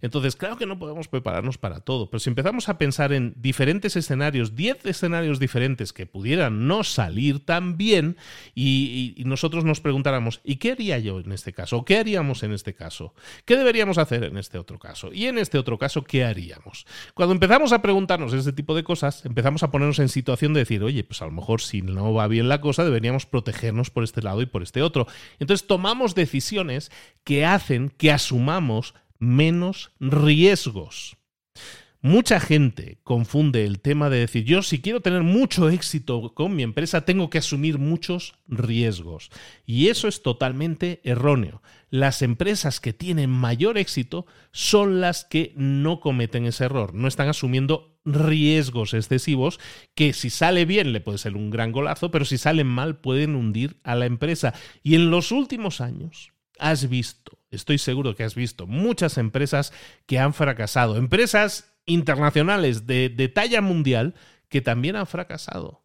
[0.00, 3.96] Entonces, claro que no podemos prepararnos para todo, pero si empezamos a pensar en diferentes
[3.96, 8.16] escenarios, 10 escenarios diferentes que pudieran no salir tan bien,
[8.54, 11.84] y, nosotros nos preguntáramos, ¿y qué haría yo en este caso?
[11.84, 13.14] ¿Qué haríamos en este caso?
[13.44, 15.12] ¿Qué deberíamos hacer en este otro caso?
[15.12, 16.86] Y en este otro caso, ¿qué haríamos?
[17.14, 20.82] Cuando empezamos a preguntarnos este tipo de cosas, empezamos a ponernos en situación de decir,
[20.82, 24.22] oye, pues a lo mejor si no va bien la cosa, deberíamos protegernos por este
[24.22, 25.06] lado y por este otro.
[25.38, 26.90] Entonces tomamos decisiones
[27.24, 31.16] que hacen que asumamos menos riesgos.
[32.06, 36.62] Mucha gente confunde el tema de decir, yo si quiero tener mucho éxito con mi
[36.62, 39.30] empresa, tengo que asumir muchos riesgos.
[39.64, 41.62] Y eso es totalmente erróneo.
[41.90, 47.28] Las empresas que tienen mayor éxito son las que no cometen ese error, no están
[47.28, 49.58] asumiendo riesgos excesivos
[49.96, 53.34] que si sale bien le puede ser un gran golazo, pero si salen mal pueden
[53.34, 54.54] hundir a la empresa.
[54.84, 59.72] Y en los últimos años has visto estoy seguro que has visto muchas empresas
[60.06, 64.14] que han fracasado, empresas internacionales de, talla mundial
[64.48, 65.84] que también han fracasado.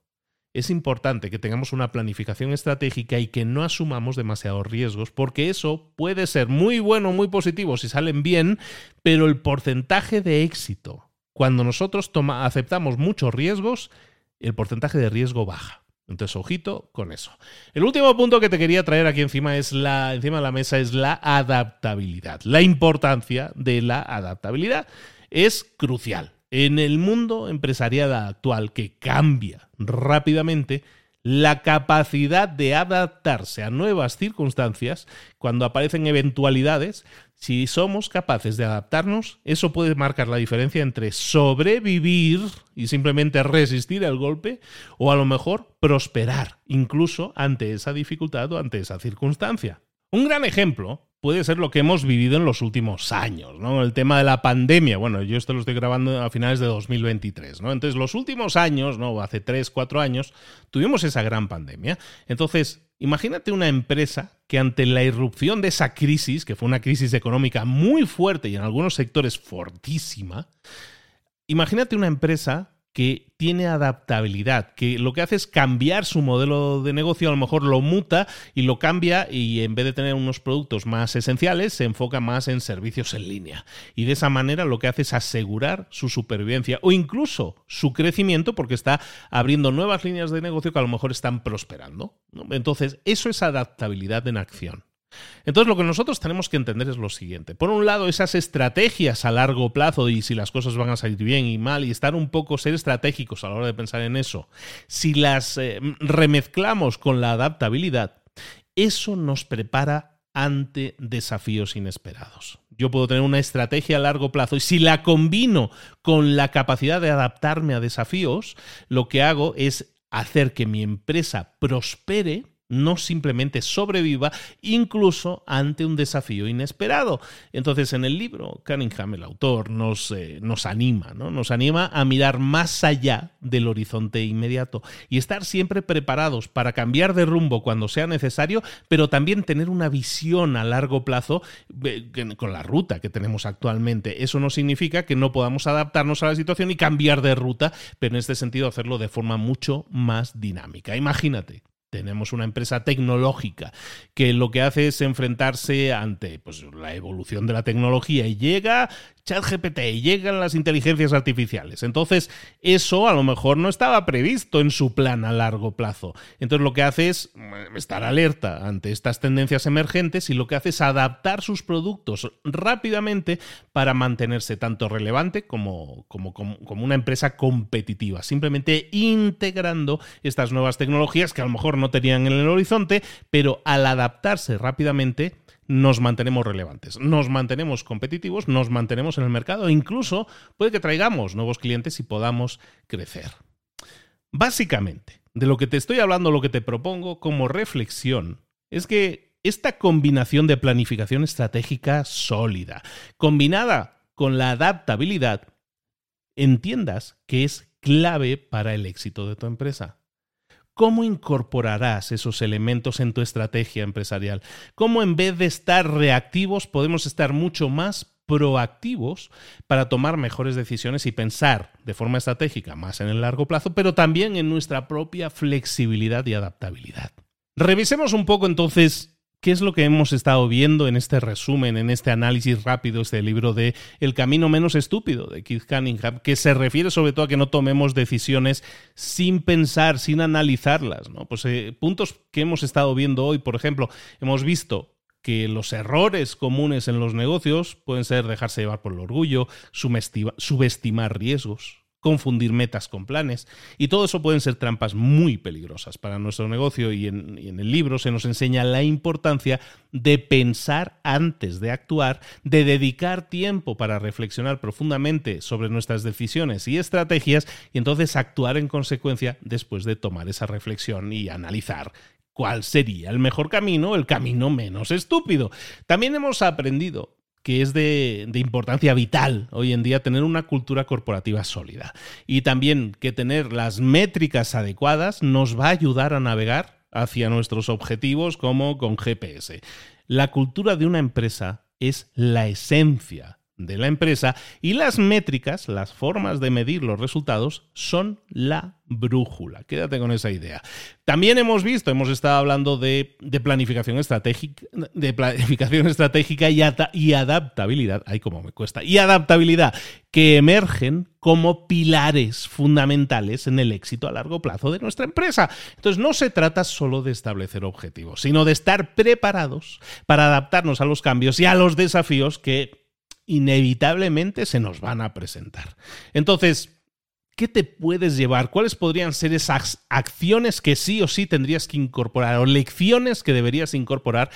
[0.53, 5.93] Es importante que tengamos una planificación estratégica y que no asumamos demasiados riesgos, porque eso
[5.95, 8.59] puede ser muy bueno, muy positivo si salen bien,
[9.01, 13.91] pero el porcentaje de éxito, cuando nosotros aceptamos muchos riesgos,
[14.39, 15.83] el porcentaje de riesgo baja.
[16.07, 17.31] Entonces, ojito con eso.
[17.73, 20.77] El último punto que te quería traer aquí encima, es la, encima de la mesa
[20.77, 22.41] es la adaptabilidad.
[22.43, 24.87] La importancia de la adaptabilidad
[25.29, 26.33] es crucial.
[26.51, 30.83] En el mundo empresarial actual que cambia rápidamente,
[31.23, 35.07] la capacidad de adaptarse a nuevas circunstancias
[35.37, 37.05] cuando aparecen eventualidades
[37.41, 42.39] si somos capaces de adaptarnos, eso puede marcar la diferencia entre sobrevivir
[42.75, 44.59] y simplemente resistir al golpe
[44.99, 49.81] o a lo mejor prosperar incluso ante esa dificultad o ante esa circunstancia.
[50.11, 53.83] Un gran ejemplo puede ser lo que hemos vivido en los últimos años, ¿no?
[53.83, 54.97] El tema de la pandemia.
[54.97, 57.71] Bueno, yo esto lo estoy grabando a finales de 2023, ¿no?
[57.71, 59.21] Entonces, los últimos años, ¿no?
[59.21, 60.33] Hace 3, 4 años,
[60.71, 61.97] tuvimos esa gran pandemia.
[62.27, 67.15] Entonces, Imagínate una empresa que ante la irrupción de esa crisis, que fue una crisis
[67.15, 70.49] económica muy fuerte y en algunos sectores fortísima,
[71.47, 76.93] imagínate una empresa que tiene adaptabilidad, que lo que hace es cambiar su modelo de
[76.93, 80.39] negocio, a lo mejor lo muta y lo cambia y en vez de tener unos
[80.39, 83.65] productos más esenciales, se enfoca más en servicios en línea.
[83.95, 88.53] Y de esa manera lo que hace es asegurar su supervivencia o incluso su crecimiento
[88.53, 92.19] porque está abriendo nuevas líneas de negocio que a lo mejor están prosperando.
[92.51, 94.83] Entonces, eso es adaptabilidad en acción.
[95.45, 97.55] Entonces lo que nosotros tenemos que entender es lo siguiente.
[97.55, 101.17] Por un lado, esas estrategias a largo plazo y si las cosas van a salir
[101.17, 104.15] bien y mal y estar un poco, ser estratégicos a la hora de pensar en
[104.15, 104.47] eso,
[104.87, 108.21] si las eh, remezclamos con la adaptabilidad,
[108.75, 112.59] eso nos prepara ante desafíos inesperados.
[112.69, 117.01] Yo puedo tener una estrategia a largo plazo y si la combino con la capacidad
[117.01, 118.55] de adaptarme a desafíos,
[118.87, 125.95] lo que hago es hacer que mi empresa prospere no simplemente sobreviva incluso ante un
[125.95, 127.19] desafío inesperado.
[127.53, 131.29] Entonces en el libro Cunningham, el autor, nos, eh, nos anima, ¿no?
[131.29, 137.13] nos anima a mirar más allá del horizonte inmediato y estar siempre preparados para cambiar
[137.13, 141.41] de rumbo cuando sea necesario, pero también tener una visión a largo plazo
[141.83, 144.23] eh, con la ruta que tenemos actualmente.
[144.23, 148.15] Eso no significa que no podamos adaptarnos a la situación y cambiar de ruta, pero
[148.15, 150.95] en este sentido hacerlo de forma mucho más dinámica.
[150.95, 153.71] Imagínate tenemos una empresa tecnológica
[154.15, 158.89] que lo que hace es enfrentarse ante pues, la evolución de la tecnología y llega
[159.23, 161.83] ChatGPT y llegan las inteligencias artificiales.
[161.83, 162.29] Entonces,
[162.61, 166.13] eso a lo mejor no estaba previsto en su plan a largo plazo.
[166.39, 170.55] Entonces, lo que hace es mm, estar alerta ante estas tendencias emergentes y lo que
[170.55, 173.39] hace es adaptar sus productos rápidamente
[173.73, 178.23] para mantenerse tanto relevante como, como, como una empresa competitiva.
[178.23, 183.61] Simplemente integrando estas nuevas tecnologías que a lo mejor no tenían en el horizonte, pero
[183.65, 185.35] al adaptarse rápidamente,
[185.67, 190.79] nos mantenemos relevantes, nos mantenemos competitivos, nos mantenemos en el mercado e incluso puede que
[190.79, 193.31] traigamos nuevos clientes y podamos crecer.
[194.31, 199.35] Básicamente, de lo que te estoy hablando, lo que te propongo como reflexión, es que
[199.43, 202.83] esta combinación de planificación estratégica sólida,
[203.17, 205.47] combinada con la adaptabilidad,
[206.35, 210.00] entiendas que es clave para el éxito de tu empresa.
[210.81, 214.41] ¿Cómo incorporarás esos elementos en tu estrategia empresarial?
[214.73, 219.29] ¿Cómo en vez de estar reactivos podemos estar mucho más proactivos
[219.67, 223.93] para tomar mejores decisiones y pensar de forma estratégica más en el largo plazo, pero
[223.93, 227.11] también en nuestra propia flexibilidad y adaptabilidad?
[227.55, 229.10] Revisemos un poco entonces
[229.41, 233.23] ¿Qué es lo que hemos estado viendo en este resumen, en este análisis rápido, este
[233.23, 237.27] libro de El camino menos estúpido de Keith Cunningham, que se refiere sobre todo a
[237.27, 238.63] que no tomemos decisiones
[238.93, 241.09] sin pensar, sin analizarlas?
[241.09, 241.25] ¿no?
[241.25, 243.89] Pues eh, puntos que hemos estado viendo hoy, por ejemplo,
[244.19, 248.99] hemos visto que los errores comunes en los negocios pueden ser dejarse llevar por el
[248.99, 253.47] orgullo, subestimar riesgos, confundir metas con planes.
[253.77, 257.99] Y todo eso pueden ser trampas muy peligrosas para nuestro negocio y en, el libro
[257.99, 259.61] se nos enseña la importancia
[259.93, 266.77] de pensar antes de actuar, de dedicar tiempo para reflexionar profundamente sobre nuestras decisiones y
[266.77, 271.93] estrategias y entonces actuar en consecuencia después de tomar esa reflexión y analizar
[272.33, 275.51] cuál sería el mejor camino, el camino menos estúpido.
[275.85, 281.43] También hemos aprendido que es de, importancia vital hoy en día tener una cultura corporativa
[281.43, 281.93] sólida.
[282.27, 287.69] Y también que tener las métricas adecuadas nos va a ayudar a navegar hacia nuestros
[287.69, 289.61] objetivos como con GPS.
[290.07, 295.93] La cultura de una empresa es la esencia de la empresa y las métricas, las
[295.93, 299.63] formas de medir los resultados, son la brújula.
[299.63, 300.61] Quédate con esa idea.
[301.05, 306.61] También hemos visto, hemos estado hablando de, planificación estratégica, de planificación estratégica y,
[306.93, 308.03] y adaptabilidad.
[308.05, 308.83] Ay, cómo me cuesta.
[308.83, 309.73] Y adaptabilidad,
[310.11, 315.49] que emergen como pilares fundamentales en el éxito a largo plazo de nuestra empresa.
[315.75, 320.85] Entonces, no se trata solo de establecer objetivos, sino de estar preparados para adaptarnos a
[320.85, 322.80] los cambios y a los desafíos que
[323.25, 325.77] inevitablemente se nos van a presentar.
[326.13, 326.81] Entonces,
[327.35, 328.51] ¿qué te puedes llevar?
[328.51, 333.33] ¿Cuáles podrían ser esas acciones que sí o sí tendrías que incorporar o lecciones que
[333.33, 334.29] deberías incorporar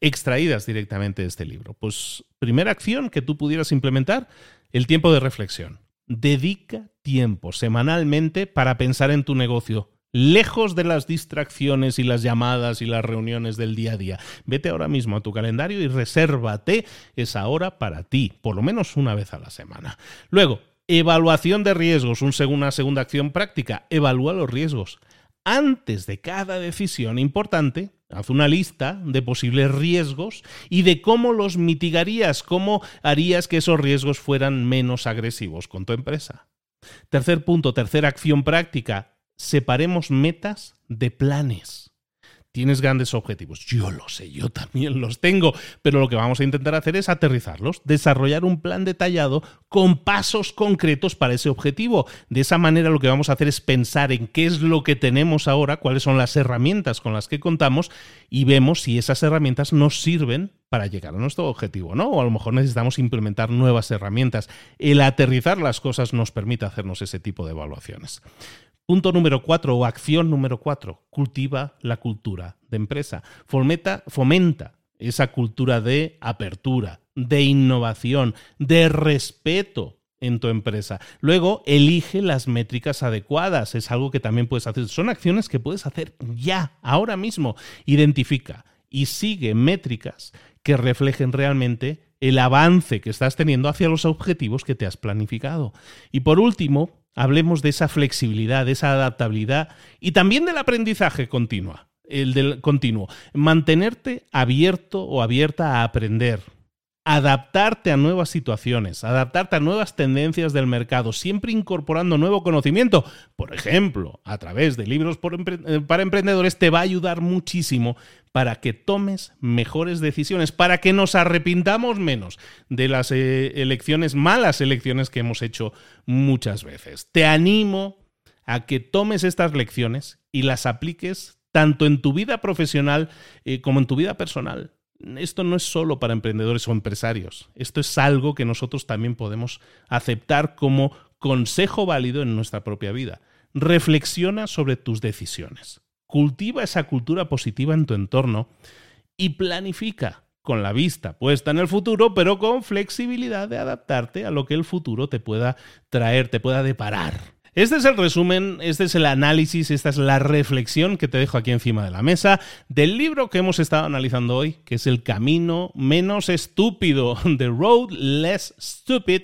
[0.00, 1.74] extraídas directamente de este libro?
[1.74, 4.28] Pues primera acción que tú pudieras implementar,
[4.72, 5.80] el tiempo de reflexión.
[6.06, 12.82] Dedica tiempo semanalmente para pensar en tu negocio lejos de las distracciones y las llamadas
[12.82, 14.18] y las reuniones del día a día.
[14.44, 16.86] Vete ahora mismo a tu calendario y resérvate
[17.16, 19.98] esa hora para ti, por lo menos una vez a la semana.
[20.30, 24.98] Luego, evaluación de riesgos, una segunda acción práctica, evalúa los riesgos.
[25.44, 31.56] Antes de cada decisión importante, haz una lista de posibles riesgos y de cómo los
[31.56, 36.48] mitigarías, cómo harías que esos riesgos fueran menos agresivos con tu empresa.
[37.08, 41.92] Tercer punto, tercera acción práctica, separemos metas de planes.
[42.56, 43.66] Tienes grandes objetivos.
[43.66, 47.10] Yo lo sé, yo también los tengo, pero lo que vamos a intentar hacer es
[47.10, 52.06] aterrizarlos, desarrollar un plan detallado con pasos concretos para ese objetivo.
[52.30, 54.96] De esa manera lo que vamos a hacer es pensar en qué es lo que
[54.96, 57.90] tenemos ahora, cuáles son las herramientas con las que contamos
[58.30, 62.08] y vemos si esas herramientas nos sirven para llegar a nuestro objetivo, ¿no?
[62.08, 64.48] O a lo mejor necesitamos implementar nuevas herramientas.
[64.78, 68.22] El aterrizar las cosas nos permite hacernos ese tipo de evaluaciones.
[68.86, 73.24] Punto número cuatro o acción número cuatro, cultiva la cultura de empresa.
[73.46, 81.00] Fomenta, esa cultura de apertura, de innovación, de respeto en tu empresa.
[81.20, 83.74] Luego, elige las métricas adecuadas.
[83.74, 84.86] Es algo que también puedes hacer.
[84.88, 87.56] Son acciones que puedes hacer ya, ahora mismo.
[87.86, 90.32] Identifica y sigue métricas
[90.62, 95.72] que reflejen realmente el avance que estás teniendo hacia los objetivos que te has planificado.
[96.12, 101.88] Y por último, hablemos de esa flexibilidad, de esa adaptabilidad y también del aprendizaje continua,
[102.04, 103.08] el del continuo.
[103.32, 106.40] Mantenerte abierto o abierta a aprender,
[107.04, 113.04] adaptarte a nuevas situaciones, adaptarte a nuevas tendencias del mercado, siempre incorporando nuevo conocimiento.
[113.34, 117.96] Por ejemplo, a través de libros eh, para emprendedores te va a ayudar muchísimo
[118.36, 124.60] para que tomes mejores decisiones, para que nos arrepintamos menos de las eh, elecciones, malas
[124.60, 125.72] elecciones que hemos hecho
[126.04, 127.08] muchas veces.
[127.10, 127.96] Te animo
[128.44, 133.08] a que tomes estas lecciones y las apliques tanto en tu vida profesional
[133.46, 134.74] eh, como en tu vida personal
[135.16, 139.62] esto no es solo para emprendedores o empresarios, esto es algo que nosotros también podemos
[139.88, 143.22] aceptar como consejo válido en nuestra propia vida.
[143.54, 148.48] Reflexiona sobre tus decisiones, cultiva esa cultura positiva en tu entorno
[149.16, 154.30] y planifica con la vista puesta en el futuro, pero con flexibilidad de adaptarte a
[154.30, 155.56] lo que el futuro te pueda
[155.88, 157.36] traer, te pueda deparar.
[157.54, 161.38] Este es el resumen, este es el análisis, esta es la reflexión que te dejo
[161.38, 162.38] aquí encima de la mesa
[162.68, 167.90] del libro que hemos estado analizando hoy, que es El Camino Menos Estúpido, The Road
[167.90, 169.22] Less Stupid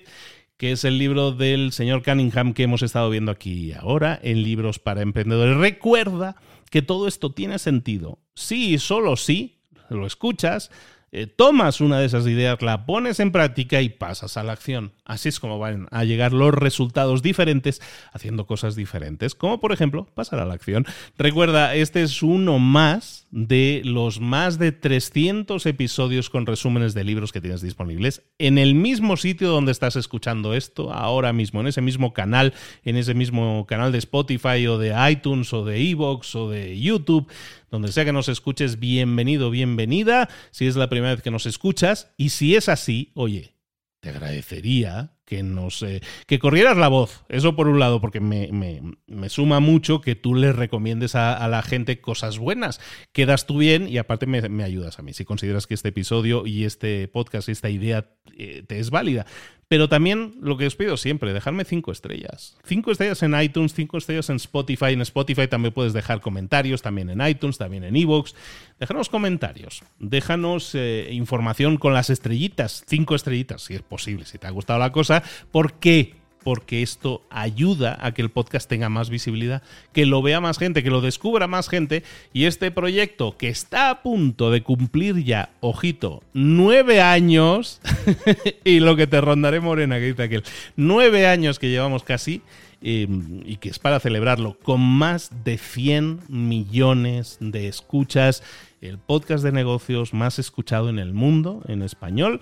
[0.63, 4.79] que es el libro del señor Cunningham que hemos estado viendo aquí ahora en Libros
[4.79, 5.57] para Emprendedores.
[5.57, 6.37] Recuerda
[6.73, 8.19] que todo esto tiene sentido.
[8.35, 9.59] Sí y solo si
[9.91, 10.71] lo escuchas,
[11.15, 14.93] eh, tomas una de esas ideas, la pones en práctica y pasas a la acción.
[15.05, 17.83] Así es como van a llegar los resultados diferentes
[18.13, 20.87] haciendo cosas diferentes, como por ejemplo pasar a la acción.
[21.19, 27.33] Recuerda, este es uno más de los más de 300 episodios con resúmenes de libros
[27.33, 31.83] que tienes disponibles en el mismo sitio donde estás escuchando esto ahora mismo, en ese
[31.83, 32.55] mismo canal,
[32.85, 37.31] en ese mismo canal de Spotify o de iTunes o de Evox o de YouTube
[37.73, 42.13] donde sea que nos escuches, bienvenido, bienvenida, si es la primera vez que nos escuchas,
[42.19, 43.55] y si es así, oye,
[44.01, 47.25] te agradecería que nos eh, que corrieras la voz.
[47.31, 52.03] Eso por un lado, porque me, suma mucho que tú le recomiendes a, la gente
[52.03, 52.79] cosas buenas.
[53.13, 55.15] Quedas tú bien y aparte me, ayudas a mí.
[55.15, 59.27] Si consideras que este episodio y este podcast, esta idea eh, te es válida.
[59.73, 62.59] Pero también lo que os pido siempre, dejarme cinco estrellas.
[62.63, 64.93] Cinco estrellas en iTunes, cinco estrellas en Spotify.
[64.93, 68.35] En Spotify también puedes dejar comentarios, también en iTunes, también en Evox.
[68.79, 74.47] Déjanos comentarios, déjanos eh, información con las estrellitas, cinco estrellitas, si es posible, si te
[74.47, 75.23] ha gustado la cosa.
[75.51, 76.22] ¿Por qué?
[76.43, 79.63] Porque esto ayuda a que el podcast tenga más visibilidad,
[79.93, 82.03] que lo vea más gente, que lo descubra más gente.
[82.33, 87.81] Y este proyecto que está a punto de cumplir ya, ojito, nueve años
[88.65, 90.45] y lo que te rondaré morena que dice aquel,
[90.77, 92.43] nueve años que llevamos casi
[92.81, 98.43] em, y que es para celebrarlo con más de 100 millones de escuchas,
[98.81, 102.41] el podcast de negocios más escuchado en el mundo en español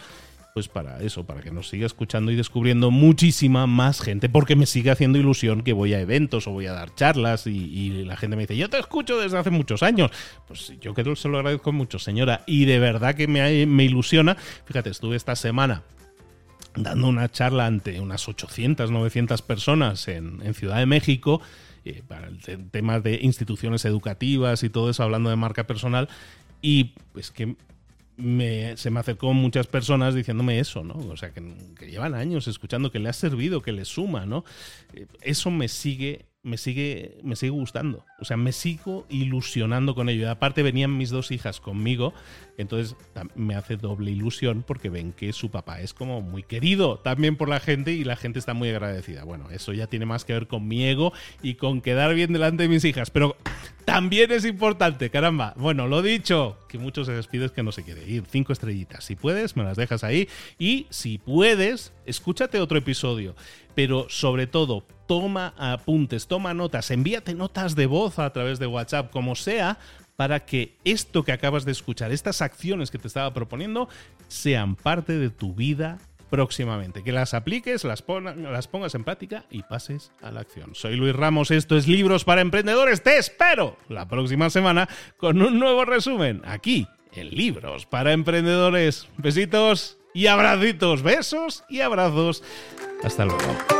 [0.61, 4.66] pues para eso, para que nos siga escuchando y descubriendo muchísima más gente, porque me
[4.66, 8.36] sigue haciendo ilusión que voy a eventos o voy a dar charlas y, la gente
[8.36, 10.11] me dice, yo te escucho desde hace muchos años.
[10.46, 14.36] Pues yo que se lo agradezco mucho, señora, y de verdad que me, me ilusiona.
[14.66, 15.82] Fíjate, estuve esta semana
[16.76, 21.40] dando una charla ante unas 800, 900 personas en, Ciudad de México.
[21.86, 26.11] Eh, para el tema de instituciones educativas y todo eso, hablando de marca personal,
[26.61, 27.56] y pues que
[28.76, 30.94] se me acercó muchas personas diciéndome eso, ¿no?
[30.94, 31.42] O sea, que,
[31.78, 34.44] que, llevan años escuchando, que le ha servido, que le suma, ¿no?
[34.94, 38.05] Eh, eso me sigue me sigue, me sigue gustando.
[38.18, 40.22] O sea, me sigo ilusionando con ello.
[40.22, 42.14] Y aparte venían mis dos hijas conmigo,
[42.57, 42.97] entonces
[43.34, 47.49] me hace doble ilusión porque ven que su papá es como muy querido también por
[47.49, 49.24] la gente y la gente está muy agradecida.
[49.24, 51.12] Bueno, eso ya tiene más que ver con mi ego
[51.43, 53.11] y con quedar bien delante de mis hijas.
[53.11, 53.36] Pero
[53.84, 55.55] también es importante, caramba.
[55.57, 58.24] Bueno, lo dicho, que muchos se despiden que no se quiere ir.
[58.30, 59.05] Cinco estrellitas.
[59.05, 60.28] Si puedes, me las dejas ahí.
[60.59, 63.34] Y si puedes, escúchate otro episodio.
[63.74, 69.11] Pero sobre todo, toma apuntes, toma notas, envíate notas de voz a través de WhatsApp,
[69.11, 69.76] como sea,
[70.14, 73.88] para que esto que acabas de escuchar, estas acciones que te estaba proponiendo,
[74.28, 75.98] sean parte de tu vida
[76.30, 77.02] próximamente.
[77.02, 80.76] Que las apliques, las, pongas en práctica y pases a la acción.
[80.76, 83.02] Soy Luis Ramos, esto es Libros para Emprendedores.
[83.02, 89.08] Te espero la próxima semana con un nuevo resumen aquí en Libros para Emprendedores.
[89.16, 92.44] Besitos y abracitos, besos y abrazos.
[93.02, 93.79] Hasta luego.